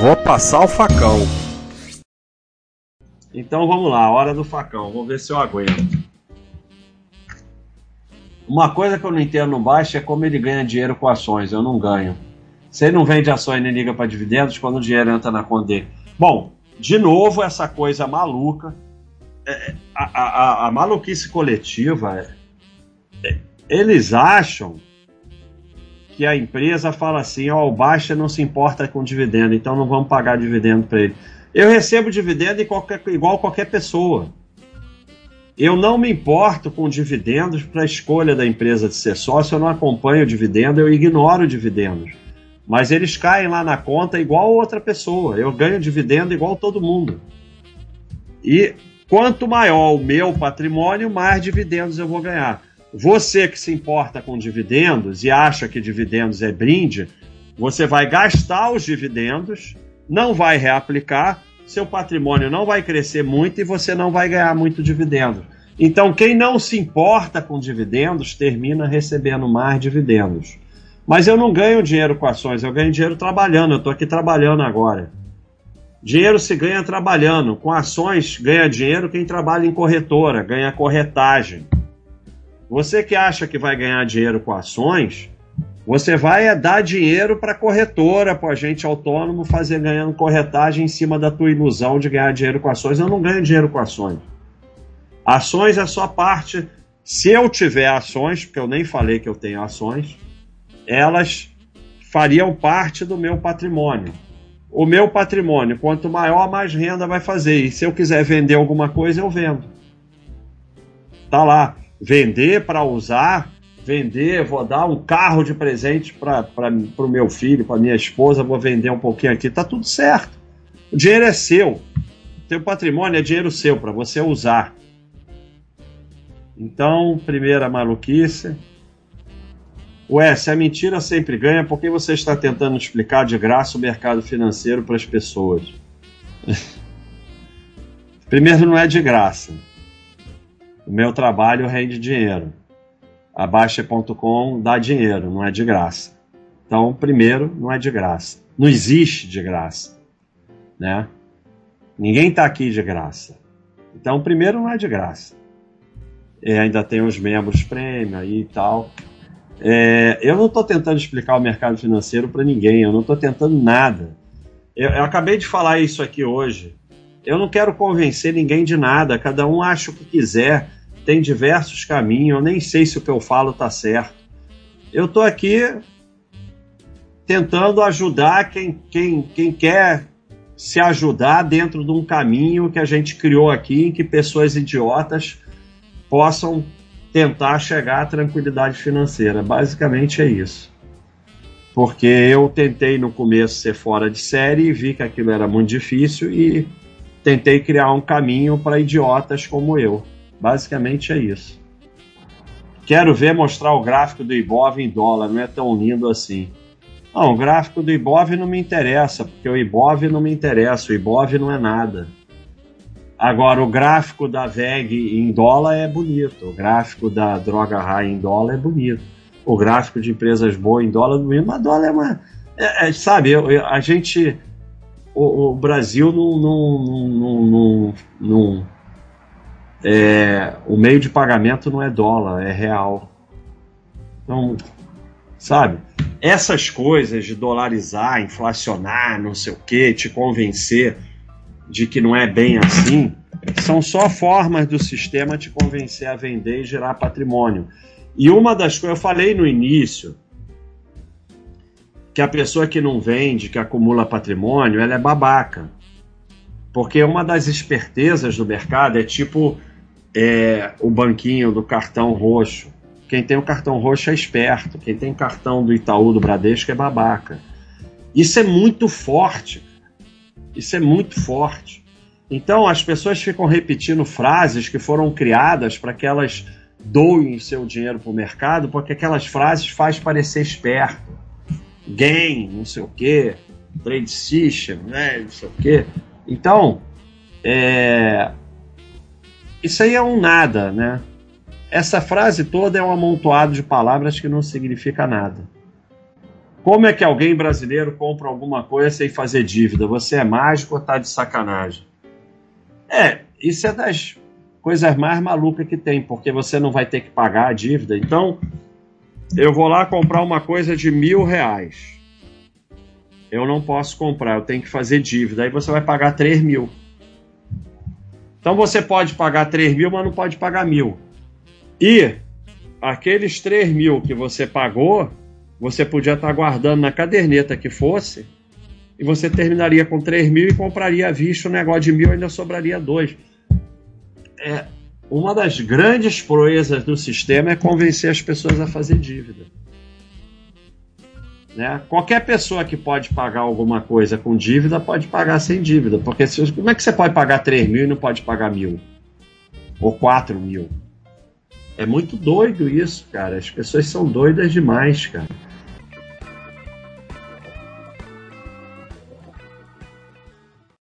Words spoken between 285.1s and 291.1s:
não sei o quê. Então, é, isso aí é um nada, né?